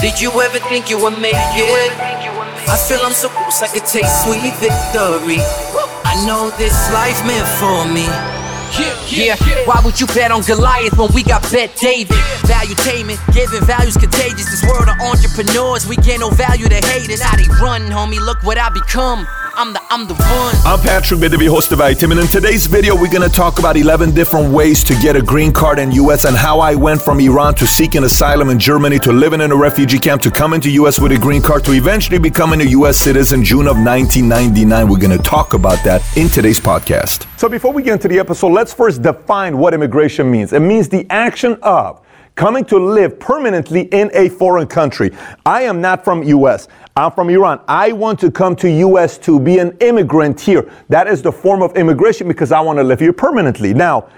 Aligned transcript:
Did 0.00 0.20
you 0.20 0.30
ever 0.40 0.58
think 0.70 0.88
you 0.88 0.98
would 1.02 1.18
make 1.18 1.34
it? 1.34 1.92
I 2.70 2.76
feel 2.86 3.00
I'm 3.02 3.12
so 3.12 3.28
close, 3.28 3.62
I 3.62 3.66
could 3.66 3.84
taste 3.84 4.24
sweet 4.24 4.54
victory. 4.62 5.42
I 6.06 6.14
know 6.26 6.50
this 6.58 6.74
life 6.92 7.18
meant 7.26 7.46
for 7.58 7.84
me. 7.90 8.06
Yeah, 9.10 9.34
why 9.66 9.82
would 9.84 9.98
you 10.00 10.06
bet 10.06 10.30
on 10.30 10.42
Goliath 10.42 10.96
when 10.96 11.12
we 11.12 11.24
got 11.24 11.42
Bet 11.50 11.74
David? 11.74 12.16
Value 12.46 12.76
taming, 12.86 13.18
giving 13.34 13.64
values 13.66 13.96
contagious. 13.96 14.46
This 14.46 14.62
world 14.62 14.88
of 14.88 14.94
entrepreneurs, 15.02 15.88
we 15.88 15.96
get 15.96 16.20
no 16.20 16.30
value 16.30 16.68
to 16.68 16.80
haters. 16.86 17.20
How 17.20 17.36
they 17.36 17.48
run, 17.60 17.82
homie, 17.90 18.20
look 18.24 18.42
what 18.44 18.58
I 18.58 18.68
become. 18.70 19.26
I'm 19.54 19.72
the, 19.72 19.80
I'm 19.90 20.06
the 20.06 20.14
one. 20.14 20.54
I'm 20.64 20.80
Patrick 20.80 21.20
Bet-David, 21.20 21.48
host 21.48 21.72
of 21.72 21.80
iTim, 21.80 22.12
and 22.12 22.20
in 22.20 22.26
today's 22.28 22.66
video, 22.66 22.94
we're 22.94 23.10
gonna 23.10 23.28
talk 23.28 23.58
about 23.58 23.76
11 23.76 24.12
different 24.14 24.52
ways 24.52 24.84
to 24.84 24.94
get 25.00 25.16
a 25.16 25.22
green 25.22 25.52
card 25.52 25.78
in 25.78 25.90
US 25.92 26.24
and 26.24 26.36
how 26.36 26.60
I 26.60 26.74
went 26.74 27.00
from 27.02 27.20
Iran 27.20 27.54
to 27.56 27.66
seeking 27.66 28.04
asylum 28.04 28.50
in 28.50 28.58
Germany 28.58 28.98
to 29.00 29.12
living 29.12 29.40
in 29.40 29.50
a 29.50 29.56
refugee 29.56 29.98
camp 29.98 30.22
to 30.22 30.30
coming 30.30 30.60
to 30.62 30.70
US 30.72 30.98
with 30.98 31.12
a 31.12 31.18
green 31.18 31.42
card 31.42 31.64
to 31.64 31.72
eventually 31.72 32.18
becoming 32.18 32.60
a 32.60 32.64
US 32.64 32.96
citizen 32.96 33.44
June 33.44 33.66
of 33.66 33.76
1999. 33.76 34.88
We're 34.88 34.98
gonna 34.98 35.18
talk 35.18 35.54
about 35.54 35.82
that 35.84 36.02
in 36.16 36.28
today's 36.28 36.60
podcast. 36.60 37.26
So 37.38 37.48
before 37.48 37.72
we 37.72 37.82
get 37.82 37.94
into 37.94 38.08
the 38.08 38.18
episode, 38.18 38.52
let's 38.52 38.72
first 38.72 39.02
define 39.02 39.58
what 39.58 39.74
immigration 39.74 40.30
means. 40.30 40.52
It 40.52 40.60
means 40.60 40.88
the 40.88 41.06
action 41.10 41.58
of 41.62 42.00
coming 42.40 42.64
to 42.64 42.78
live 42.78 43.20
permanently 43.20 43.82
in 43.92 44.10
a 44.14 44.26
foreign 44.30 44.66
country. 44.66 45.10
I 45.44 45.60
am 45.64 45.82
not 45.82 46.02
from 46.02 46.22
US. 46.22 46.68
I'm 46.96 47.12
from 47.12 47.28
Iran. 47.28 47.60
I 47.68 47.92
want 47.92 48.18
to 48.20 48.30
come 48.30 48.56
to 48.56 48.70
US 48.88 49.18
to 49.18 49.38
be 49.38 49.58
an 49.58 49.76
immigrant 49.80 50.40
here. 50.40 50.72
That 50.88 51.06
is 51.06 51.20
the 51.20 51.30
form 51.30 51.60
of 51.60 51.76
immigration 51.76 52.26
because 52.28 52.50
I 52.50 52.60
want 52.60 52.78
to 52.78 52.82
live 52.82 52.98
here 52.98 53.12
permanently. 53.12 53.74
Now, 53.74 54.08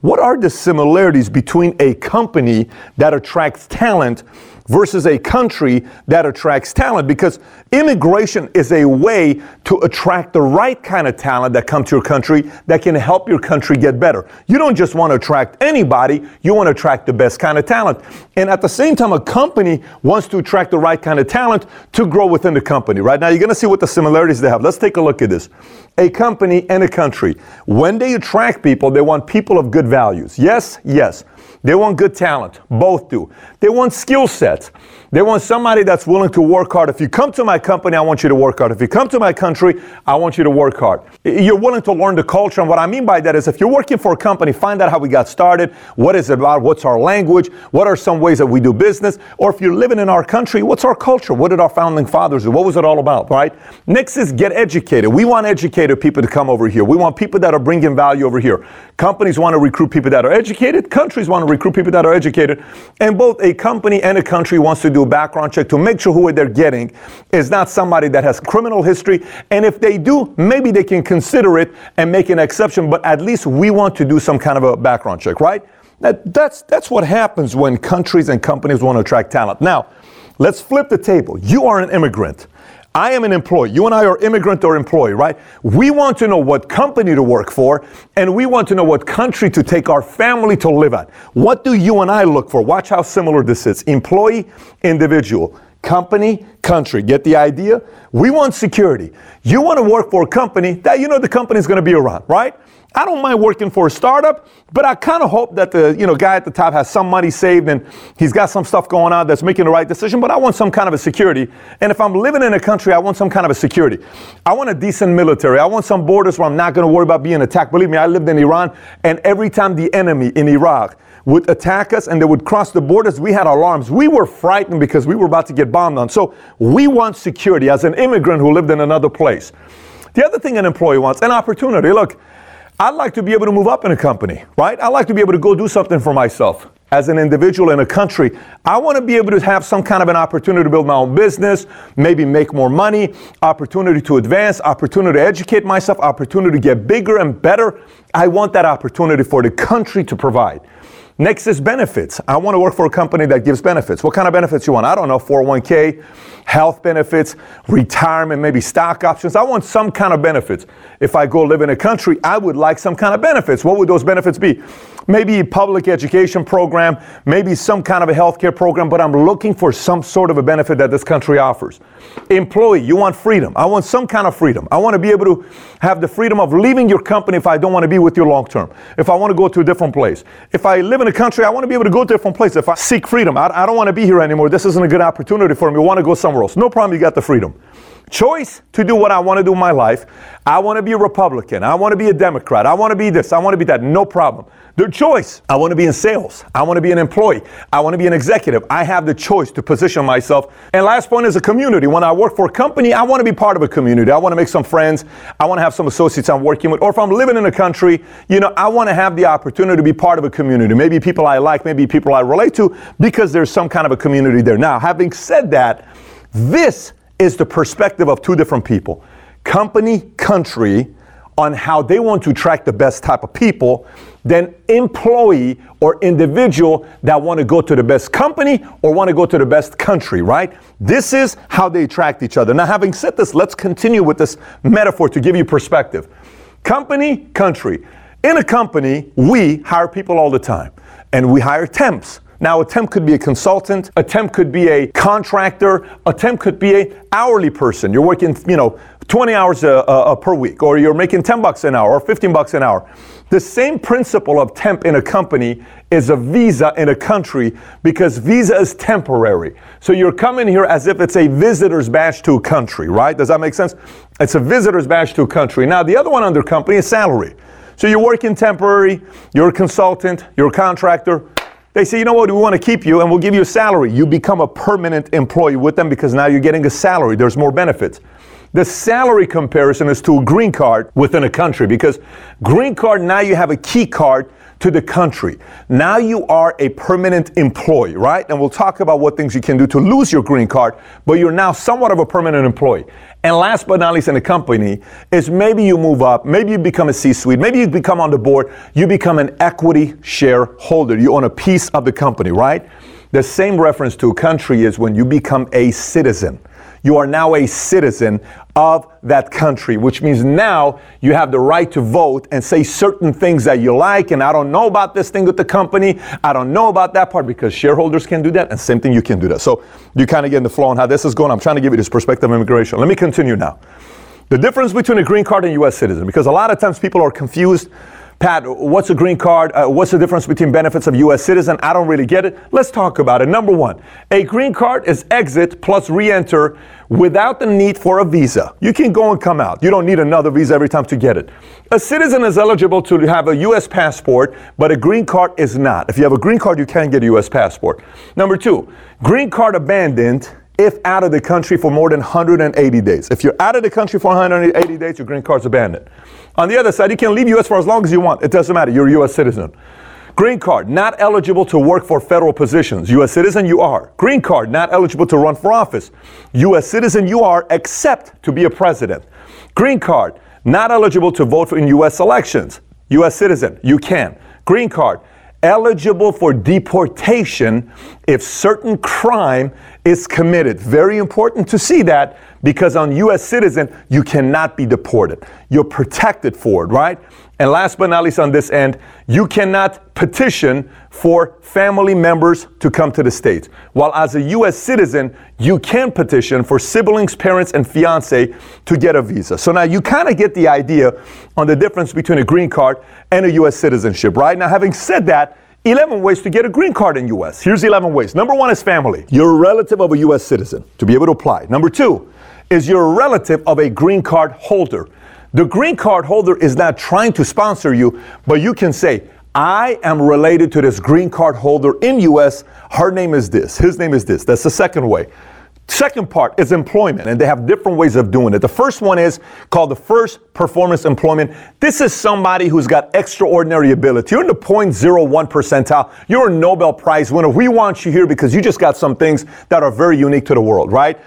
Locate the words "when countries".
77.54-78.28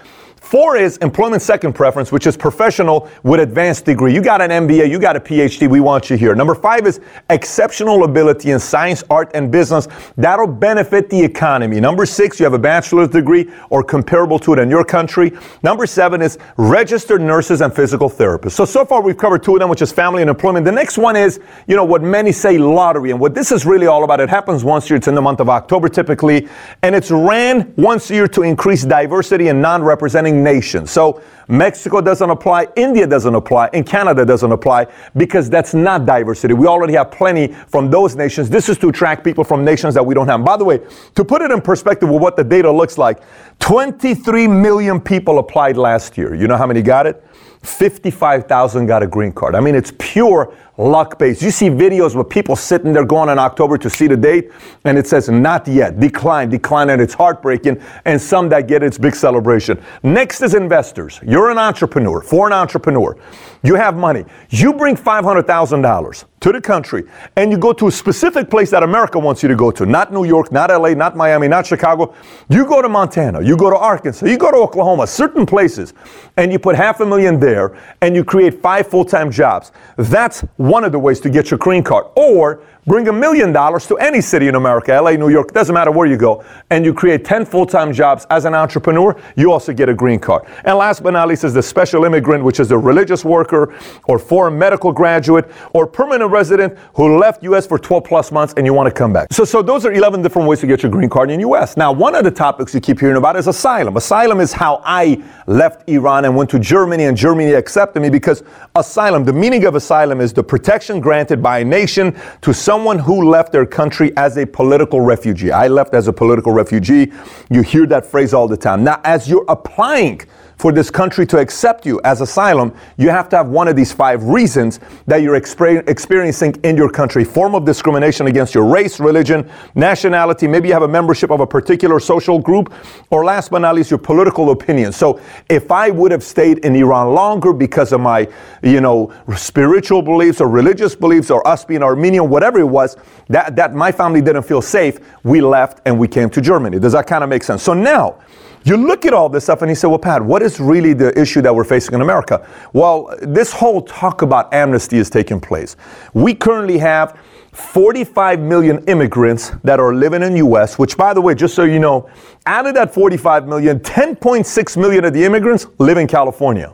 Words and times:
Four 0.52 0.76
is 0.76 0.98
employment 0.98 1.40
second 1.40 1.72
preference, 1.72 2.12
which 2.12 2.26
is 2.26 2.36
professional 2.36 3.08
with 3.22 3.40
advanced 3.40 3.86
degree. 3.86 4.12
You 4.12 4.20
got 4.20 4.42
an 4.42 4.50
MBA, 4.50 4.90
you 4.90 4.98
got 4.98 5.16
a 5.16 5.20
PhD, 5.20 5.66
we 5.66 5.80
want 5.80 6.10
you 6.10 6.18
here. 6.18 6.34
Number 6.34 6.54
five 6.54 6.86
is 6.86 7.00
exceptional 7.30 8.04
ability 8.04 8.50
in 8.50 8.58
science, 8.58 9.02
art, 9.08 9.30
and 9.32 9.50
business. 9.50 9.88
That'll 10.18 10.46
benefit 10.46 11.08
the 11.08 11.18
economy. 11.18 11.80
Number 11.80 12.04
six, 12.04 12.38
you 12.38 12.44
have 12.44 12.52
a 12.52 12.58
bachelor's 12.58 13.08
degree 13.08 13.50
or 13.70 13.82
comparable 13.82 14.38
to 14.40 14.52
it 14.52 14.58
in 14.58 14.68
your 14.68 14.84
country. 14.84 15.32
Number 15.62 15.86
seven 15.86 16.20
is 16.20 16.36
registered 16.58 17.22
nurses 17.22 17.62
and 17.62 17.74
physical 17.74 18.10
therapists. 18.10 18.52
So, 18.52 18.66
so 18.66 18.84
far 18.84 19.00
we've 19.00 19.16
covered 19.16 19.42
two 19.42 19.54
of 19.54 19.60
them, 19.60 19.70
which 19.70 19.80
is 19.80 19.90
family 19.90 20.20
and 20.20 20.28
employment. 20.28 20.66
The 20.66 20.72
next 20.72 20.98
one 20.98 21.16
is, 21.16 21.40
you 21.66 21.76
know, 21.76 21.84
what 21.84 22.02
many 22.02 22.30
say 22.30 22.58
lottery. 22.58 23.10
And 23.10 23.18
what 23.18 23.34
this 23.34 23.52
is 23.52 23.64
really 23.64 23.86
all 23.86 24.04
about, 24.04 24.20
it 24.20 24.28
happens 24.28 24.64
once 24.64 24.84
a 24.84 24.88
year. 24.90 24.96
It's 24.98 25.08
in 25.08 25.14
the 25.14 25.22
month 25.22 25.40
of 25.40 25.48
October 25.48 25.88
typically. 25.88 26.46
And 26.82 26.94
it's 26.94 27.10
ran 27.10 27.72
once 27.78 28.10
a 28.10 28.14
year 28.16 28.28
to 28.28 28.42
increase 28.42 28.84
diversity 28.84 29.48
and 29.48 29.62
non-representing 29.62 30.41
nations. 30.42 30.90
So 30.90 31.22
Mexico 31.48 32.00
doesn't 32.00 32.30
apply, 32.30 32.68
India 32.76 33.06
doesn't 33.06 33.34
apply, 33.34 33.68
and 33.72 33.86
Canada 33.86 34.24
doesn't 34.24 34.52
apply 34.52 34.86
because 35.16 35.50
that's 35.50 35.74
not 35.74 36.06
diversity. 36.06 36.54
We 36.54 36.66
already 36.66 36.94
have 36.94 37.10
plenty 37.10 37.48
from 37.48 37.90
those 37.90 38.16
nations. 38.16 38.48
This 38.48 38.68
is 38.68 38.78
to 38.78 38.88
attract 38.88 39.24
people 39.24 39.44
from 39.44 39.64
nations 39.64 39.94
that 39.94 40.04
we 40.04 40.14
don't 40.14 40.28
have. 40.28 40.44
By 40.44 40.56
the 40.56 40.64
way, 40.64 40.80
to 41.14 41.24
put 41.24 41.42
it 41.42 41.50
in 41.50 41.60
perspective 41.60 42.08
with 42.08 42.22
what 42.22 42.36
the 42.36 42.44
data 42.44 42.70
looks 42.70 42.96
like, 42.98 43.22
23 43.58 44.48
million 44.48 45.00
people 45.00 45.38
applied 45.38 45.76
last 45.76 46.16
year. 46.16 46.34
You 46.34 46.48
know 46.48 46.56
how 46.56 46.66
many 46.66 46.82
got 46.82 47.06
it? 47.06 47.24
55,000 47.62 48.86
got 48.86 49.02
a 49.02 49.06
green 49.06 49.32
card. 49.32 49.54
I 49.54 49.60
mean, 49.60 49.74
it's 49.74 49.92
pure 49.98 50.54
luck 50.82 51.18
based. 51.18 51.42
You 51.42 51.50
see 51.50 51.68
videos 51.68 52.14
where 52.14 52.24
people 52.24 52.56
sitting 52.56 52.92
there 52.92 53.04
going 53.04 53.28
in 53.28 53.38
October 53.38 53.78
to 53.78 53.88
see 53.88 54.06
the 54.06 54.16
date, 54.16 54.50
and 54.84 54.98
it 54.98 55.06
says 55.06 55.28
not 55.28 55.66
yet, 55.68 56.00
decline, 56.00 56.48
decline, 56.50 56.90
and 56.90 57.00
it's 57.00 57.14
heartbreaking. 57.14 57.80
And 58.04 58.20
some 58.20 58.48
that 58.50 58.68
get 58.68 58.82
it, 58.82 58.86
it's 58.86 58.98
big 58.98 59.14
celebration. 59.14 59.82
Next 60.02 60.42
is 60.42 60.54
investors. 60.54 61.20
You're 61.22 61.50
an 61.50 61.58
entrepreneur, 61.58 62.20
foreign 62.20 62.52
entrepreneur. 62.52 63.16
You 63.62 63.76
have 63.76 63.96
money. 63.96 64.24
You 64.50 64.72
bring 64.72 64.96
$500,000 64.96 66.24
to 66.42 66.52
the 66.52 66.60
country 66.60 67.04
and 67.36 67.52
you 67.52 67.56
go 67.56 67.72
to 67.72 67.86
a 67.86 67.92
specific 67.92 68.50
place 68.50 68.70
that 68.70 68.82
America 68.82 69.18
wants 69.18 69.42
you 69.42 69.48
to 69.48 69.54
go 69.54 69.70
to, 69.70 69.86
not 69.86 70.12
New 70.12 70.24
York, 70.24 70.50
not 70.50 70.70
LA, 70.70 70.94
not 70.94 71.16
Miami, 71.16 71.46
not 71.46 71.64
Chicago. 71.64 72.12
You 72.48 72.66
go 72.66 72.82
to 72.82 72.88
Montana, 72.88 73.40
you 73.40 73.56
go 73.56 73.70
to 73.70 73.76
Arkansas, 73.76 74.26
you 74.26 74.36
go 74.36 74.50
to 74.50 74.56
Oklahoma, 74.56 75.06
certain 75.06 75.46
places, 75.46 75.94
and 76.36 76.50
you 76.50 76.58
put 76.58 76.74
half 76.74 76.98
a 77.00 77.06
million 77.06 77.38
there 77.38 77.78
and 78.00 78.16
you 78.16 78.24
create 78.24 78.60
five 78.60 78.88
full 78.88 79.04
time 79.04 79.30
jobs. 79.30 79.70
That's 79.96 80.40
one 80.72 80.84
of 80.84 80.90
the 80.90 80.98
ways 80.98 81.20
to 81.20 81.28
get 81.28 81.50
your 81.50 81.58
green 81.58 81.82
card. 81.82 82.06
Or 82.16 82.62
Bring 82.84 83.06
a 83.06 83.12
million 83.12 83.52
dollars 83.52 83.86
to 83.86 83.96
any 83.98 84.20
city 84.20 84.48
in 84.48 84.56
America, 84.56 85.00
LA, 85.00 85.12
New 85.12 85.28
York, 85.28 85.52
doesn't 85.52 85.72
matter 85.72 85.92
where 85.92 86.08
you 86.08 86.16
go, 86.16 86.42
and 86.70 86.84
you 86.84 86.92
create 86.92 87.24
10 87.24 87.44
full 87.44 87.64
time 87.64 87.92
jobs 87.92 88.26
as 88.28 88.44
an 88.44 88.56
entrepreneur, 88.56 89.16
you 89.36 89.52
also 89.52 89.72
get 89.72 89.88
a 89.88 89.94
green 89.94 90.18
card. 90.18 90.42
And 90.64 90.76
last 90.76 91.00
but 91.00 91.12
not 91.12 91.28
least 91.28 91.44
is 91.44 91.54
the 91.54 91.62
special 91.62 92.04
immigrant, 92.04 92.42
which 92.42 92.58
is 92.58 92.72
a 92.72 92.76
religious 92.76 93.24
worker 93.24 93.72
or 94.06 94.18
foreign 94.18 94.58
medical 94.58 94.90
graduate 94.90 95.48
or 95.74 95.86
permanent 95.86 96.32
resident 96.32 96.76
who 96.94 97.18
left 97.18 97.44
US 97.44 97.68
for 97.68 97.78
12 97.78 98.02
plus 98.02 98.32
months 98.32 98.52
and 98.56 98.66
you 98.66 98.74
want 98.74 98.88
to 98.88 98.92
come 98.92 99.12
back. 99.12 99.32
So, 99.32 99.44
so 99.44 99.62
those 99.62 99.86
are 99.86 99.92
11 99.92 100.20
different 100.20 100.48
ways 100.48 100.58
to 100.58 100.66
get 100.66 100.82
your 100.82 100.90
green 100.90 101.08
card 101.08 101.30
in 101.30 101.40
the 101.40 101.48
US. 101.50 101.76
Now, 101.76 101.92
one 101.92 102.16
of 102.16 102.24
the 102.24 102.32
topics 102.32 102.74
you 102.74 102.80
keep 102.80 102.98
hearing 102.98 103.16
about 103.16 103.36
is 103.36 103.46
asylum. 103.46 103.96
Asylum 103.96 104.40
is 104.40 104.52
how 104.52 104.82
I 104.84 105.22
left 105.46 105.88
Iran 105.88 106.24
and 106.24 106.34
went 106.34 106.50
to 106.50 106.58
Germany, 106.58 107.04
and 107.04 107.16
Germany 107.16 107.52
accepted 107.52 108.00
me 108.00 108.10
because 108.10 108.42
asylum, 108.74 109.22
the 109.22 109.32
meaning 109.32 109.66
of 109.66 109.76
asylum 109.76 110.20
is 110.20 110.32
the 110.32 110.42
protection 110.42 110.98
granted 110.98 111.40
by 111.40 111.60
a 111.60 111.64
nation 111.64 112.20
to 112.40 112.52
someone 112.72 112.98
who 112.98 113.28
left 113.28 113.52
their 113.52 113.66
country 113.66 114.16
as 114.16 114.38
a 114.38 114.46
political 114.46 115.02
refugee. 115.02 115.52
I 115.52 115.68
left 115.68 115.92
as 115.92 116.08
a 116.08 116.12
political 116.12 116.52
refugee. 116.52 117.12
You 117.50 117.60
hear 117.60 117.84
that 117.88 118.06
phrase 118.06 118.32
all 118.32 118.48
the 118.48 118.56
time. 118.56 118.82
Now, 118.82 118.98
as 119.04 119.28
you're 119.28 119.44
applying 119.46 120.22
for 120.62 120.70
this 120.70 120.90
country 120.90 121.26
to 121.26 121.38
accept 121.38 121.84
you 121.84 122.00
as 122.04 122.20
asylum, 122.20 122.72
you 122.96 123.10
have 123.10 123.28
to 123.28 123.36
have 123.36 123.48
one 123.48 123.66
of 123.66 123.74
these 123.74 123.92
five 123.92 124.22
reasons 124.22 124.78
that 125.08 125.20
you're 125.20 125.38
exper- 125.38 125.86
experiencing 125.88 126.54
in 126.62 126.76
your 126.76 126.88
country. 126.88 127.24
Form 127.24 127.56
of 127.56 127.64
discrimination 127.64 128.28
against 128.28 128.54
your 128.54 128.64
race, 128.64 129.00
religion, 129.00 129.50
nationality, 129.74 130.46
maybe 130.46 130.68
you 130.68 130.74
have 130.74 130.84
a 130.84 130.88
membership 130.88 131.32
of 131.32 131.40
a 131.40 131.46
particular 131.46 131.98
social 131.98 132.38
group, 132.38 132.72
or 133.10 133.24
last 133.24 133.50
but 133.50 133.58
not 133.58 133.74
least, 133.74 133.90
your 133.90 133.98
political 133.98 134.52
opinion. 134.52 134.92
So 134.92 135.20
if 135.48 135.72
I 135.72 135.90
would 135.90 136.12
have 136.12 136.22
stayed 136.22 136.58
in 136.58 136.76
Iran 136.76 137.12
longer 137.12 137.52
because 137.52 137.90
of 137.90 138.00
my, 138.00 138.28
you 138.62 138.80
know, 138.80 139.12
spiritual 139.36 140.00
beliefs 140.00 140.40
or 140.40 140.48
religious 140.48 140.94
beliefs 140.94 141.28
or 141.28 141.44
us 141.44 141.64
being 141.64 141.82
Armenian, 141.82 142.30
whatever 142.30 142.61
it 142.62 142.68
was, 142.68 142.96
that, 143.28 143.54
that 143.56 143.74
my 143.74 143.92
family 143.92 144.22
didn't 144.22 144.44
feel 144.44 144.62
safe, 144.62 144.98
we 145.22 145.40
left 145.40 145.80
and 145.84 145.98
we 145.98 146.08
came 146.08 146.30
to 146.30 146.40
Germany. 146.40 146.78
Does 146.78 146.92
that 146.94 147.06
kind 147.06 147.22
of 147.22 147.28
make 147.28 147.42
sense? 147.42 147.62
So 147.62 147.74
now, 147.74 148.18
you 148.64 148.76
look 148.76 149.04
at 149.04 149.12
all 149.12 149.28
this 149.28 149.44
stuff 149.44 149.62
and 149.62 149.70
you 149.70 149.74
say, 149.74 149.88
well, 149.88 149.98
Pat, 149.98 150.22
what 150.22 150.40
is 150.40 150.60
really 150.60 150.92
the 150.92 151.18
issue 151.20 151.42
that 151.42 151.54
we're 151.54 151.64
facing 151.64 151.94
in 151.94 152.00
America? 152.00 152.46
Well, 152.72 153.14
this 153.20 153.52
whole 153.52 153.82
talk 153.82 154.22
about 154.22 154.52
amnesty 154.54 154.98
is 154.98 155.10
taking 155.10 155.40
place. 155.40 155.76
We 156.14 156.34
currently 156.34 156.78
have 156.78 157.18
45 157.52 158.40
million 158.40 158.84
immigrants 158.86 159.50
that 159.62 159.78
are 159.78 159.94
living 159.94 160.22
in 160.22 160.36
US, 160.36 160.78
which 160.78 160.96
by 160.96 161.12
the 161.12 161.20
way, 161.20 161.34
just 161.34 161.54
so 161.54 161.64
you 161.64 161.78
know, 161.78 162.08
out 162.46 162.66
of 162.66 162.74
that 162.74 162.94
45 162.94 163.46
million, 163.46 163.78
10.6 163.80 164.76
million 164.76 165.04
of 165.04 165.12
the 165.12 165.24
immigrants 165.24 165.66
live 165.78 165.98
in 165.98 166.06
California. 166.06 166.72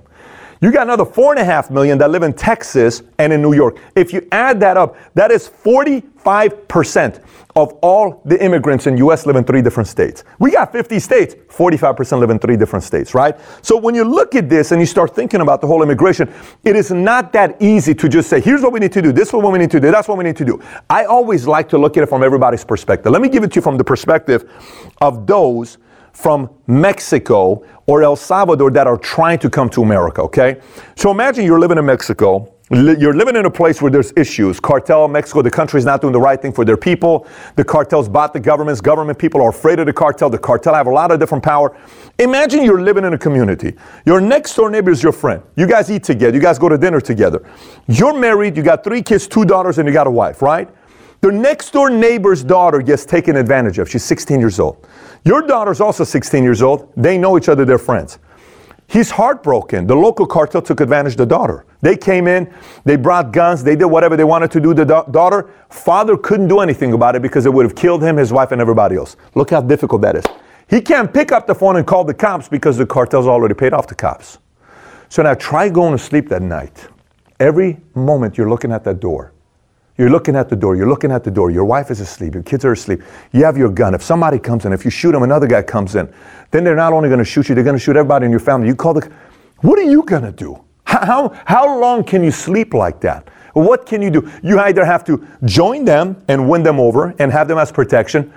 You 0.61 0.73
got 0.73 0.83
another 0.83 1.05
four 1.05 1.33
and 1.33 1.41
a 1.41 1.45
half 1.45 1.71
million 1.71 1.99
that 1.99 2.11
live 2.11 2.25
in 2.25 2.33
Texas 2.33 3.03
and 3.19 3.33
in 3.33 3.41
New 3.41 3.53
York. 3.53 3.79
If 3.95 4.13
you 4.13 4.27
add 4.33 4.59
that 4.61 4.77
up, 4.77 4.97
that 5.15 5.31
is 5.31 5.49
45% 5.49 7.23
of 7.55 7.73
all 7.75 8.21
the 8.25 8.43
immigrants 8.45 8.87
in 8.89 8.97
US 8.99 9.25
live 9.25 9.37
in 9.37 9.45
three 9.45 9.63
different 9.63 9.89
states. 9.89 10.25
We 10.41 10.51
got 10.51 10.73
50 10.73 10.99
states, 10.99 11.35
45% 11.49 12.19
live 12.19 12.31
in 12.31 12.41
three 12.41 12.57
different 12.57 12.85
states, 12.85 13.15
right? 13.15 13.37
So 13.63 13.77
when 13.77 13.95
you 13.95 14.05
look 14.05 14.35
at 14.35 14.49
this 14.49 14.73
and 14.73 14.81
you 14.81 14.87
start 14.87 15.15
thinking 15.15 15.41
about 15.43 15.61
the 15.61 15.67
whole 15.69 15.83
immigration, 15.83 16.33
it 16.65 16.75
is 16.75 16.91
not 16.91 17.33
that 17.35 17.61
easy 17.61 17.95
to 17.95 18.09
just 18.09 18.29
say, 18.29 18.41
here's 18.41 18.63
what 18.63 18.73
we 18.73 18.81
need 18.81 18.93
to 18.93 19.03
do, 19.03 19.13
this 19.13 19.29
is 19.29 19.35
what 19.35 19.53
we 19.53 19.59
need 19.59 19.71
to 19.71 19.81
do, 19.81 19.91
that's 19.93 20.09
what 20.09 20.19
we 20.19 20.25
need 20.25 20.37
to 20.37 20.45
do. 20.45 20.61
I 20.91 21.05
always 21.05 21.47
like 21.47 21.69
to 21.71 21.79
look 21.79 21.97
at 21.97 22.03
it 22.03 22.09
from 22.09 22.25
everybody's 22.25 22.65
perspective. 22.65 23.13
Let 23.13 23.23
me 23.23 23.29
give 23.29 23.45
it 23.45 23.53
to 23.53 23.57
you 23.57 23.63
from 23.63 23.77
the 23.77 23.85
perspective 23.85 24.51
of 25.01 25.27
those 25.27 25.79
from 26.19 26.51
Mexico 26.67 27.65
or 27.87 28.03
El 28.03 28.17
Salvador 28.17 28.73
that 28.73 28.89
are 28.89 28.99
trying 28.99 29.39
to 29.39 29.49
come 29.49 29.71
to 29.71 29.85
America, 29.85 30.21
okay? 30.21 30.61
So 30.97 31.13
imagine 31.13 31.45
you're 31.45 31.61
living 31.61 31.79
in 31.79 31.87
Mexico. 31.87 32.53
You're 32.71 33.15
living 33.15 33.37
in 33.37 33.47
a 33.47 33.51
place 33.51 33.81
where 33.81 33.91
there's 33.91 34.13
issues. 34.17 34.59
Cartel, 34.59 35.07
Mexico, 35.07 35.43
the 35.43 35.51
country 35.51 35.79
is 35.79 35.85
not 35.85 36.01
doing 36.01 36.13
the 36.13 36.21
right 36.21 36.43
thing 36.43 36.53
for 36.53 36.65
their 36.65 36.77
people. 36.77 37.29
The 37.55 37.65
cartels 37.65 38.09
bought 38.09 38.33
the 38.33 38.41
governments. 38.41 38.81
Government 38.81 39.17
people 39.17 39.41
are 39.41 39.51
afraid 39.51 39.79
of 39.79 39.87
the 39.87 39.93
cartel. 39.93 40.29
The 40.29 40.39
cartel 40.39 40.75
have 40.75 40.89
a 40.89 40.91
lot 40.91 41.13
of 41.13 41.21
different 41.21 41.45
power. 41.45 41.75
Imagine 42.19 42.65
you're 42.65 42.83
living 42.83 43.05
in 43.05 43.15
a 43.15 43.19
community. 43.19 43.75
Your 44.05 44.21
next 44.21 44.57
door 44.57 44.71
neighbor 44.71 44.91
is 44.91 45.03
your 45.03 45.13
friend. 45.13 45.41
You 45.55 45.69
guys 45.69 45.89
eat 45.89 46.03
together. 46.03 46.35
You 46.35 46.43
guys 46.43 46.59
go 46.59 46.69
to 46.69 46.77
dinner 46.77 47.01
together. 47.01 47.49
You're 47.87 48.19
married. 48.19 48.57
You 48.57 48.65
got 48.65 48.83
three 48.83 49.03
kids, 49.03 49.29
two 49.29 49.45
daughters, 49.45 49.79
and 49.79 49.87
you 49.87 49.95
got 49.95 50.09
a 50.09 50.11
wife, 50.11 50.43
right? 50.43 50.69
The 51.21 51.33
next 51.33 51.73
door 51.73 51.91
neighbor's 51.91 52.45
daughter 52.45 52.81
gets 52.81 53.05
taken 53.05 53.37
advantage 53.37 53.79
of. 53.79 53.91
She's 53.91 54.05
16 54.05 54.39
years 54.39 54.61
old. 54.61 54.87
Your 55.25 55.43
daughter's 55.47 55.81
also 55.81 56.05
16 56.05 56.45
years 56.45 56.63
old. 56.63 56.93
They 56.97 57.19
know 57.19 57.37
each 57.37 57.49
other, 57.49 57.65
they're 57.65 57.79
friends. 57.79 58.19
He's 58.87 59.11
heartbroken. 59.11 59.87
The 59.87 59.97
local 59.97 60.27
cartel 60.27 60.63
took 60.63 60.81
advantage 60.81 61.13
of 61.13 61.19
the 61.19 61.27
daughter. 61.27 61.67
They 61.83 61.97
came 61.97 62.27
in, 62.27 62.53
they 62.85 62.97
brought 62.97 63.33
guns, 63.33 63.63
they 63.63 63.77
did 63.77 63.85
whatever 63.85 64.17
they 64.17 64.25
wanted 64.25 64.51
to 64.53 64.61
do 64.61 64.73
to 64.73 64.85
the 64.85 64.85
da- 64.85 65.03
daughter. 65.05 65.51
Father 65.69 66.17
couldn't 66.17 66.49
do 66.49 66.61
anything 66.61 66.95
about 66.95 67.15
it 67.15 67.21
because 67.21 67.45
it 67.45 67.53
would 67.53 67.67
have 67.67 67.77
killed 67.77 68.03
him, 68.03 68.17
his 68.17 68.33
wife, 68.33 68.51
and 68.51 68.61
everybody 68.61 68.97
else. 68.97 69.17
Look 69.35 69.51
how 69.51 69.61
difficult 69.61 70.01
that 70.03 70.17
is. 70.17 70.25
He 70.71 70.81
can't 70.81 71.13
pick 71.13 71.33
up 71.33 71.47
the 71.47 71.55
phone 71.55 71.77
and 71.77 71.87
call 71.87 72.05
the 72.05 72.15
cops 72.15 72.49
because 72.49 72.79
the 72.79 72.87
cartel's 72.87 73.27
already 73.27 73.55
paid 73.55 73.75
off 73.75 73.87
the 73.87 73.95
cops. 73.95 74.39
So 75.11 75.23
now 75.23 75.35
try 75.35 75.69
going 75.69 75.93
to 75.93 76.03
sleep 76.03 76.29
that 76.31 76.43
night. 76.43 76.89
Every 77.41 77.79
moment 77.95 78.39
you're 78.39 78.49
looking 78.49 78.73
at 78.73 78.85
that 78.85 79.01
door. 79.01 79.33
You're 79.99 80.11
looking 80.11 80.37
at 80.37 80.49
the 80.49 80.55
door, 80.55 80.77
you're 80.77 80.89
looking 80.89 81.11
at 81.11 81.25
the 81.25 81.31
door, 81.31 81.51
your 81.51 81.65
wife 81.65 81.91
is 81.91 82.01
asleep, 82.01 82.35
your 82.35 82.45
kids 82.45 82.65
are 82.65 82.71
asleep, 82.71 83.03
you 83.33 83.45
have 83.45 83.59
your 83.59 83.69
gun. 83.69 83.95
If 83.95 84.03
somebody 84.03 84.39
comes 84.39 84.65
in, 84.65 84.73
if 84.73 84.85
you 84.85 84.93
shoot 84.93 85.11
them, 85.11 85.25
another 85.25 85.49
guy 85.49 85.61
comes 85.63 85.97
in, 85.97 86.13
then 86.53 86.63
they're 86.63 86.77
not 86.77 86.93
only 86.93 87.09
going 87.09 87.19
to 87.19 87.25
shoot 87.25 87.49
you, 87.49 87.57
they're 87.57 87.65
going 87.65 87.77
to 87.77 87.83
shoot 87.83 87.97
everybody 87.97 88.25
in 88.25 88.31
your 88.31 88.41
family. 88.41 88.69
You 88.69 88.77
call 88.77 88.95
the, 88.95 89.11
what 89.59 89.77
are 89.77 89.91
you 89.91 90.05
going 90.05 90.23
to 90.23 90.31
do? 90.31 90.63
How, 90.85 91.37
how 91.45 91.79
long 91.81 92.05
can 92.05 92.23
you 92.23 92.31
sleep 92.31 92.75
like 92.75 93.01
that? 93.01 93.29
What 93.55 93.87
can 93.87 94.01
you 94.01 94.11
do? 94.11 94.31
You 94.41 94.61
either 94.61 94.85
have 94.85 95.03
to 95.05 95.27
join 95.45 95.85
them 95.85 96.23
and 96.29 96.49
win 96.49 96.63
them 96.63 96.79
over 96.79 97.13
and 97.19 97.33
have 97.33 97.49
them 97.49 97.59
as 97.59 97.73
protection, 97.73 98.33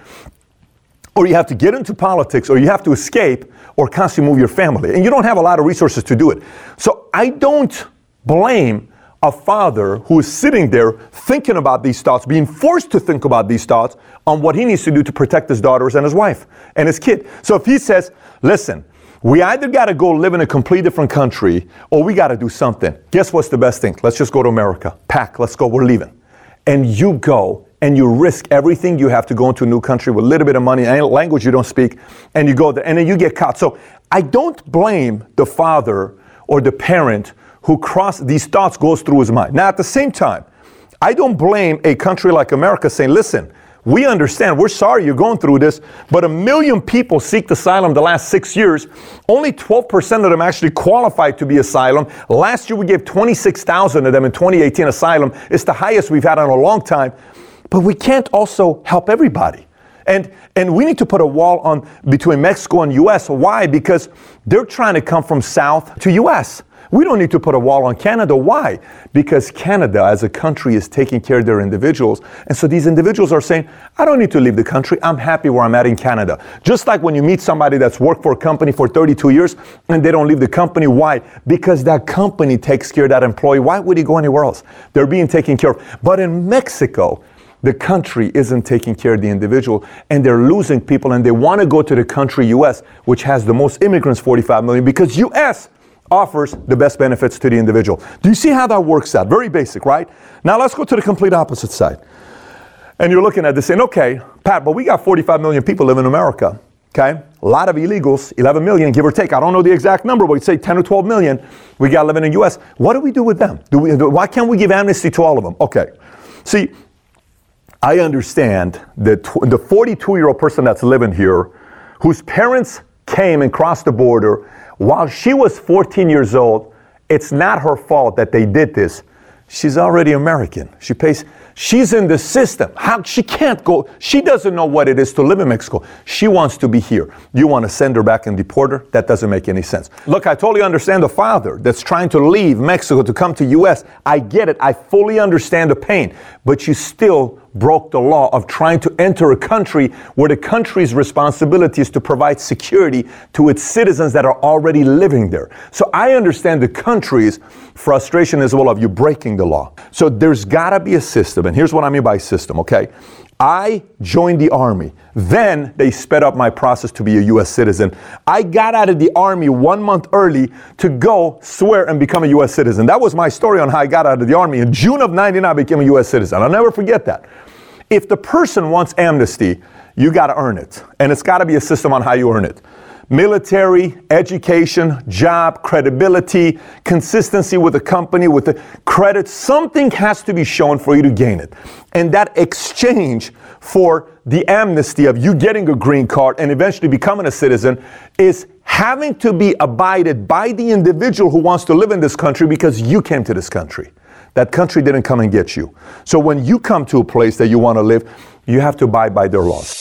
or 1.15 1.27
you 1.27 1.35
have 1.35 1.45
to 1.45 1.55
get 1.55 1.75
into 1.75 1.93
politics, 1.93 2.49
or 2.49 2.57
you 2.57 2.65
have 2.67 2.81
to 2.83 2.91
escape, 2.91 3.45
or 3.75 3.87
constantly 3.87 4.31
move 4.31 4.39
your 4.39 4.47
family. 4.47 4.95
And 4.95 5.03
you 5.03 5.11
don't 5.11 5.25
have 5.25 5.37
a 5.37 5.41
lot 5.41 5.59
of 5.59 5.65
resources 5.65 6.03
to 6.05 6.15
do 6.15 6.31
it. 6.31 6.41
So 6.77 7.07
I 7.13 7.29
don't 7.29 7.85
blame 8.25 8.90
a 9.23 9.31
father 9.31 9.97
who 9.97 10.19
is 10.19 10.31
sitting 10.31 10.69
there 10.69 10.93
thinking 11.11 11.57
about 11.57 11.83
these 11.83 12.01
thoughts, 12.01 12.25
being 12.25 12.45
forced 12.45 12.89
to 12.91 12.99
think 12.99 13.25
about 13.25 13.47
these 13.47 13.65
thoughts 13.65 13.95
on 14.25 14.41
what 14.41 14.55
he 14.55 14.65
needs 14.65 14.83
to 14.83 14.91
do 14.91 15.03
to 15.03 15.11
protect 15.11 15.47
his 15.47 15.61
daughters 15.61 15.95
and 15.95 16.03
his 16.03 16.15
wife 16.15 16.47
and 16.75 16.87
his 16.87 16.97
kid. 16.97 17.27
So 17.43 17.55
if 17.55 17.65
he 17.65 17.77
says, 17.77 18.11
listen, 18.41 18.83
we 19.21 19.43
either 19.43 19.67
got 19.67 19.85
to 19.85 19.93
go 19.93 20.09
live 20.11 20.33
in 20.33 20.41
a 20.41 20.47
completely 20.47 20.81
different 20.81 21.11
country 21.11 21.67
or 21.91 22.03
we 22.03 22.15
got 22.15 22.29
to 22.29 22.37
do 22.37 22.49
something. 22.49 22.97
Guess 23.11 23.31
what's 23.31 23.49
the 23.49 23.57
best 23.57 23.79
thing? 23.79 23.95
Let's 24.01 24.17
just 24.17 24.33
go 24.33 24.41
to 24.41 24.49
America. 24.49 24.97
Pack, 25.07 25.37
let's 25.37 25.55
go, 25.55 25.67
we're 25.67 25.85
leaving. 25.85 26.19
And 26.65 26.87
you 26.87 27.13
go 27.13 27.67
and 27.81 27.95
you 27.95 28.11
risk 28.11 28.47
everything 28.49 28.97
you 28.97 29.07
have 29.07 29.27
to 29.27 29.35
go 29.35 29.49
into 29.49 29.63
a 29.63 29.67
new 29.67 29.81
country 29.81 30.11
with 30.11 30.25
a 30.25 30.27
little 30.27 30.45
bit 30.45 30.55
of 30.55 30.63
money 30.63 30.85
and 30.85 31.05
language 31.05 31.45
you 31.45 31.51
don't 31.51 31.65
speak, 31.65 31.97
and 32.35 32.47
you 32.47 32.53
go 32.53 32.71
there 32.71 32.85
and 32.85 32.97
then 32.97 33.07
you 33.07 33.17
get 33.17 33.35
caught. 33.35 33.57
So 33.57 33.77
I 34.11 34.21
don't 34.21 34.63
blame 34.71 35.25
the 35.35 35.45
father 35.45 36.15
or 36.47 36.61
the 36.61 36.71
parent 36.71 37.33
who 37.61 37.77
cross 37.77 38.19
these 38.19 38.45
thoughts 38.47 38.77
goes 38.77 39.01
through 39.01 39.19
his 39.19 39.31
mind. 39.31 39.53
Now, 39.53 39.67
at 39.67 39.77
the 39.77 39.83
same 39.83 40.11
time, 40.11 40.45
I 41.01 41.13
don't 41.13 41.37
blame 41.37 41.79
a 41.83 41.95
country 41.95 42.31
like 42.31 42.51
America 42.51 42.89
saying, 42.89 43.09
listen, 43.09 43.51
we 43.83 44.05
understand, 44.05 44.59
we're 44.59 44.67
sorry 44.67 45.05
you're 45.05 45.15
going 45.15 45.39
through 45.39 45.57
this, 45.59 45.81
but 46.11 46.23
a 46.23 46.29
million 46.29 46.79
people 46.81 47.19
seek 47.19 47.49
asylum 47.49 47.95
the 47.95 48.01
last 48.01 48.29
six 48.29 48.55
years. 48.55 48.85
Only 49.27 49.51
12% 49.51 50.23
of 50.23 50.29
them 50.29 50.41
actually 50.41 50.69
qualified 50.69 51.39
to 51.39 51.47
be 51.47 51.57
asylum. 51.57 52.07
Last 52.29 52.69
year 52.69 52.77
we 52.77 52.85
gave 52.85 53.03
26,000 53.05 54.05
of 54.05 54.13
them 54.13 54.25
in 54.25 54.31
2018 54.31 54.87
asylum. 54.87 55.33
It's 55.49 55.63
the 55.63 55.73
highest 55.73 56.11
we've 56.11 56.23
had 56.23 56.37
in 56.37 56.49
a 56.49 56.55
long 56.55 56.83
time. 56.83 57.13
But 57.71 57.79
we 57.79 57.95
can't 57.95 58.29
also 58.31 58.83
help 58.85 59.09
everybody. 59.09 59.65
And, 60.05 60.31
and 60.55 60.75
we 60.75 60.85
need 60.85 60.99
to 60.99 61.05
put 61.05 61.21
a 61.21 61.25
wall 61.25 61.59
on 61.59 61.87
between 62.09 62.41
Mexico 62.41 62.83
and 62.83 62.93
US. 62.93 63.29
Why? 63.29 63.65
Because 63.65 64.09
they're 64.45 64.65
trying 64.65 64.93
to 64.93 65.01
come 65.01 65.23
from 65.23 65.41
south 65.41 65.97
to 66.01 66.11
US. 66.11 66.61
We 66.91 67.05
don't 67.05 67.19
need 67.19 67.31
to 67.31 67.39
put 67.39 67.55
a 67.55 67.59
wall 67.59 67.85
on 67.85 67.95
Canada. 67.95 68.35
Why? 68.35 68.79
Because 69.13 69.49
Canada 69.49 70.03
as 70.03 70.23
a 70.23 70.29
country 70.29 70.75
is 70.75 70.89
taking 70.89 71.21
care 71.21 71.39
of 71.39 71.45
their 71.45 71.61
individuals. 71.61 72.21
And 72.47 72.57
so 72.57 72.67
these 72.67 72.85
individuals 72.85 73.31
are 73.31 73.39
saying, 73.39 73.67
I 73.97 74.03
don't 74.03 74.19
need 74.19 74.31
to 74.31 74.41
leave 74.41 74.57
the 74.57 74.63
country. 74.63 74.97
I'm 75.01 75.17
happy 75.17 75.49
where 75.49 75.63
I'm 75.63 75.73
at 75.73 75.87
in 75.87 75.95
Canada. 75.95 76.43
Just 76.63 76.87
like 76.87 77.01
when 77.01 77.15
you 77.15 77.23
meet 77.23 77.39
somebody 77.39 77.77
that's 77.77 78.01
worked 78.01 78.21
for 78.21 78.33
a 78.33 78.37
company 78.37 78.73
for 78.73 78.89
32 78.89 79.29
years 79.29 79.55
and 79.87 80.03
they 80.03 80.11
don't 80.11 80.27
leave 80.27 80.41
the 80.41 80.49
company. 80.49 80.87
Why? 80.87 81.19
Because 81.47 81.81
that 81.85 82.05
company 82.05 82.57
takes 82.57 82.91
care 82.91 83.05
of 83.05 83.09
that 83.11 83.23
employee. 83.23 83.59
Why 83.59 83.79
would 83.79 83.97
he 83.97 84.03
go 84.03 84.17
anywhere 84.17 84.43
else? 84.43 84.63
They're 84.91 85.07
being 85.07 85.29
taken 85.29 85.55
care 85.55 85.71
of. 85.71 85.99
But 86.03 86.19
in 86.19 86.47
Mexico, 86.49 87.23
the 87.63 87.73
country 87.73 88.31
isn't 88.33 88.63
taking 88.63 88.95
care 88.95 89.13
of 89.13 89.21
the 89.21 89.29
individual 89.29 89.85
and 90.09 90.25
they're 90.25 90.41
losing 90.41 90.81
people 90.81 91.13
and 91.13 91.25
they 91.25 91.31
want 91.31 91.61
to 91.61 91.67
go 91.67 91.81
to 91.81 91.95
the 91.95 92.03
country 92.03 92.47
US 92.47 92.81
which 93.05 93.23
has 93.23 93.45
the 93.45 93.53
most 93.53 93.83
immigrants 93.83 94.19
45 94.19 94.63
million 94.63 94.83
because 94.83 95.15
US 95.17 95.69
offers 96.11 96.55
the 96.67 96.75
best 96.75 96.99
benefits 96.99 97.39
to 97.39 97.49
the 97.49 97.55
individual. 97.55 98.01
Do 98.21 98.29
you 98.29 98.35
see 98.35 98.49
how 98.49 98.67
that 98.67 98.83
works 98.83 99.15
out? 99.15 99.27
Very 99.27 99.49
basic, 99.49 99.85
right? 99.85 100.07
Now 100.43 100.59
let's 100.59 100.75
go 100.75 100.83
to 100.83 100.95
the 100.95 101.01
complete 101.01 101.33
opposite 101.33 101.71
side. 101.71 101.99
And 102.99 103.11
you're 103.11 103.23
looking 103.23 103.45
at 103.45 103.55
this 103.55 103.65
saying, 103.65 103.81
okay, 103.81 104.19
Pat, 104.43 104.63
but 104.63 104.73
we 104.73 104.83
got 104.83 105.03
45 105.03 105.41
million 105.41 105.63
people 105.63 105.85
living 105.87 106.01
in 106.01 106.07
America. 106.07 106.59
Okay? 106.89 107.21
A 107.41 107.47
lot 107.47 107.69
of 107.69 107.77
illegals, 107.77 108.33
11 108.37 108.63
million, 108.63 108.91
give 108.91 109.05
or 109.05 109.11
take. 109.11 109.31
I 109.31 109.39
don't 109.39 109.53
know 109.53 109.61
the 109.61 109.71
exact 109.71 110.03
number, 110.03 110.27
but 110.27 110.33
we'd 110.33 110.43
say 110.43 110.57
10 110.57 110.77
or 110.77 110.83
12 110.83 111.05
million. 111.05 111.43
We 111.79 111.89
got 111.89 112.05
living 112.05 112.25
in 112.25 112.31
the 112.31 112.41
US. 112.41 112.57
What 112.77 112.93
do 112.93 112.99
we 112.99 113.11
do 113.11 113.23
with 113.23 113.39
them? 113.39 113.59
Do 113.71 113.79
we, 113.79 113.95
why 113.95 114.27
can't 114.27 114.49
we 114.49 114.57
give 114.57 114.71
amnesty 114.71 115.09
to 115.11 115.23
all 115.23 115.37
of 115.37 115.43
them? 115.43 115.55
Okay. 115.61 115.91
See, 116.43 116.71
I 117.81 117.99
understand 117.99 118.79
that 118.97 119.23
the 119.23 119.57
42 119.57 120.17
year 120.17 120.27
old 120.27 120.37
person 120.37 120.65
that's 120.65 120.83
living 120.83 121.13
here, 121.13 121.49
whose 122.01 122.21
parents 122.23 122.81
came 123.07 123.41
and 123.41 123.51
crossed 123.51 123.85
the 123.85 123.91
border 123.91 124.49
while 124.81 125.07
she 125.07 125.33
was 125.33 125.59
14 125.59 126.09
years 126.09 126.33
old, 126.33 126.73
it's 127.07 127.31
not 127.31 127.61
her 127.61 127.75
fault 127.75 128.15
that 128.15 128.31
they 128.31 128.47
did 128.47 128.73
this. 128.73 129.03
She's 129.47 129.77
already 129.77 130.13
American. 130.13 130.69
She 130.79 130.93
pays 130.93 131.23
She's 131.55 131.93
in 131.93 132.07
the 132.07 132.17
system. 132.17 132.71
How 132.75 133.03
she 133.03 133.23
can't 133.23 133.63
go. 133.63 133.87
She 133.99 134.21
doesn't 134.21 134.55
know 134.55 134.65
what 134.65 134.87
it 134.87 134.97
is 134.99 135.13
to 135.13 135.21
live 135.21 135.39
in 135.39 135.49
Mexico. 135.49 135.83
She 136.05 136.27
wants 136.27 136.57
to 136.57 136.67
be 136.67 136.79
here. 136.79 137.13
You 137.33 137.47
want 137.47 137.63
to 137.63 137.69
send 137.69 137.95
her 137.95 138.03
back 138.03 138.27
and 138.27 138.37
deport 138.37 138.71
her? 138.71 138.85
That 138.91 139.07
doesn't 139.07 139.29
make 139.29 139.47
any 139.47 139.61
sense. 139.61 139.89
Look, 140.07 140.27
I 140.27 140.35
totally 140.35 140.61
understand 140.61 141.03
the 141.03 141.09
father 141.09 141.57
that's 141.61 141.81
trying 141.81 142.09
to 142.09 142.19
leave 142.19 142.57
Mexico 142.57 143.03
to 143.03 143.13
come 143.13 143.33
to 143.35 143.45
US. 143.45 143.83
I 144.05 144.19
get 144.19 144.49
it. 144.49 144.57
I 144.59 144.73
fully 144.73 145.19
understand 145.19 145.71
the 145.71 145.75
pain. 145.75 146.15
But 146.45 146.67
you 146.67 146.73
still 146.73 147.40
broke 147.55 147.91
the 147.91 147.99
law 147.99 148.29
of 148.33 148.47
trying 148.47 148.79
to 148.79 148.95
enter 148.99 149.31
a 149.31 149.37
country 149.37 149.87
where 150.15 150.29
the 150.29 150.37
country's 150.37 150.93
responsibility 150.93 151.81
is 151.81 151.89
to 151.89 152.01
provide 152.01 152.39
security 152.39 153.07
to 153.33 153.49
its 153.49 153.61
citizens 153.61 154.13
that 154.13 154.25
are 154.25 154.39
already 154.41 154.83
living 154.83 155.29
there. 155.29 155.49
So 155.71 155.89
I 155.93 156.13
understand 156.13 156.61
the 156.61 156.67
country's 156.67 157.39
frustration 157.75 158.41
as 158.41 158.53
well 158.53 158.69
of 158.69 158.79
you 158.79 158.87
breaking 158.87 159.37
the 159.37 159.45
law. 159.45 159.73
So 159.91 160.09
there's 160.09 160.45
got 160.45 160.71
to 160.71 160.79
be 160.79 160.95
a 160.95 161.01
system, 161.01 161.45
and 161.45 161.55
here's 161.55 161.73
what 161.73 161.83
I 161.83 161.89
mean 161.89 162.03
by 162.03 162.17
system, 162.17 162.59
okay? 162.59 162.87
I 163.41 163.81
joined 164.01 164.39
the 164.39 164.51
army. 164.51 164.93
Then 165.15 165.73
they 165.75 165.89
sped 165.89 166.21
up 166.21 166.35
my 166.35 166.51
process 166.51 166.91
to 166.91 167.03
be 167.03 167.17
a 167.17 167.21
U.S. 167.21 167.49
citizen. 167.49 167.91
I 168.27 168.43
got 168.43 168.75
out 168.75 168.87
of 168.87 168.99
the 168.99 169.11
army 169.15 169.49
one 169.49 169.81
month 169.81 170.07
early 170.13 170.51
to 170.77 170.89
go 170.89 171.39
swear 171.41 171.89
and 171.89 171.99
become 171.99 172.23
a 172.23 172.27
U.S. 172.27 172.53
citizen. 172.53 172.85
That 172.85 173.01
was 173.01 173.15
my 173.15 173.29
story 173.29 173.59
on 173.59 173.67
how 173.67 173.79
I 173.79 173.87
got 173.87 174.05
out 174.05 174.21
of 174.21 174.27
the 174.27 174.35
army. 174.35 174.59
In 174.59 174.71
June 174.71 175.01
of 175.01 175.11
99, 175.11 175.43
I 175.43 175.53
became 175.53 175.79
a 175.79 175.85
U.S. 175.85 176.07
citizen. 176.07 176.39
I'll 176.39 176.51
never 176.51 176.69
forget 176.69 177.03
that. 177.05 177.25
If 177.89 178.07
the 178.07 178.15
person 178.15 178.69
wants 178.69 178.93
amnesty, 178.99 179.59
you 179.95 180.13
got 180.13 180.27
to 180.27 180.37
earn 180.37 180.59
it. 180.59 180.83
And 180.99 181.11
it's 181.11 181.23
got 181.23 181.39
to 181.39 181.45
be 181.47 181.55
a 181.55 181.61
system 181.61 181.93
on 181.93 182.03
how 182.03 182.13
you 182.13 182.31
earn 182.31 182.45
it 182.45 182.61
military, 183.11 183.97
education, 184.09 185.03
job, 185.09 185.61
credibility, 185.63 186.57
consistency 186.85 187.57
with 187.57 187.73
the 187.73 187.79
company, 187.79 188.29
with 188.29 188.45
the 188.45 188.63
credit. 188.85 189.27
Something 189.27 189.91
has 189.91 190.23
to 190.23 190.33
be 190.33 190.45
shown 190.45 190.79
for 190.79 190.95
you 190.95 191.01
to 191.01 191.11
gain 191.11 191.41
it. 191.41 191.53
And 191.91 192.11
that 192.13 192.35
exchange 192.37 193.33
for 193.59 194.09
the 194.25 194.47
amnesty 194.47 195.05
of 195.05 195.17
you 195.17 195.35
getting 195.35 195.67
a 195.69 195.75
green 195.75 196.07
card 196.07 196.39
and 196.39 196.51
eventually 196.51 196.87
becoming 196.87 197.25
a 197.25 197.31
citizen 197.31 197.83
is 198.17 198.47
having 198.63 199.13
to 199.15 199.33
be 199.33 199.55
abided 199.59 200.25
by 200.25 200.53
the 200.53 200.71
individual 200.71 201.29
who 201.29 201.39
wants 201.39 201.65
to 201.65 201.73
live 201.73 201.91
in 201.91 201.99
this 201.99 202.15
country 202.15 202.47
because 202.47 202.81
you 202.81 203.01
came 203.01 203.25
to 203.25 203.33
this 203.33 203.49
country. 203.49 203.91
That 204.35 204.53
country 204.53 204.81
didn't 204.81 205.03
come 205.03 205.19
and 205.19 205.29
get 205.29 205.57
you. 205.57 205.75
So 206.05 206.17
when 206.17 206.45
you 206.45 206.59
come 206.59 206.85
to 206.85 206.99
a 206.99 207.03
place 207.03 207.35
that 207.37 207.49
you 207.49 207.59
want 207.59 207.75
to 207.75 207.81
live, 207.81 208.09
you 208.45 208.61
have 208.61 208.77
to 208.77 208.85
abide 208.85 209.13
by 209.13 209.27
their 209.27 209.41
laws. 209.41 209.80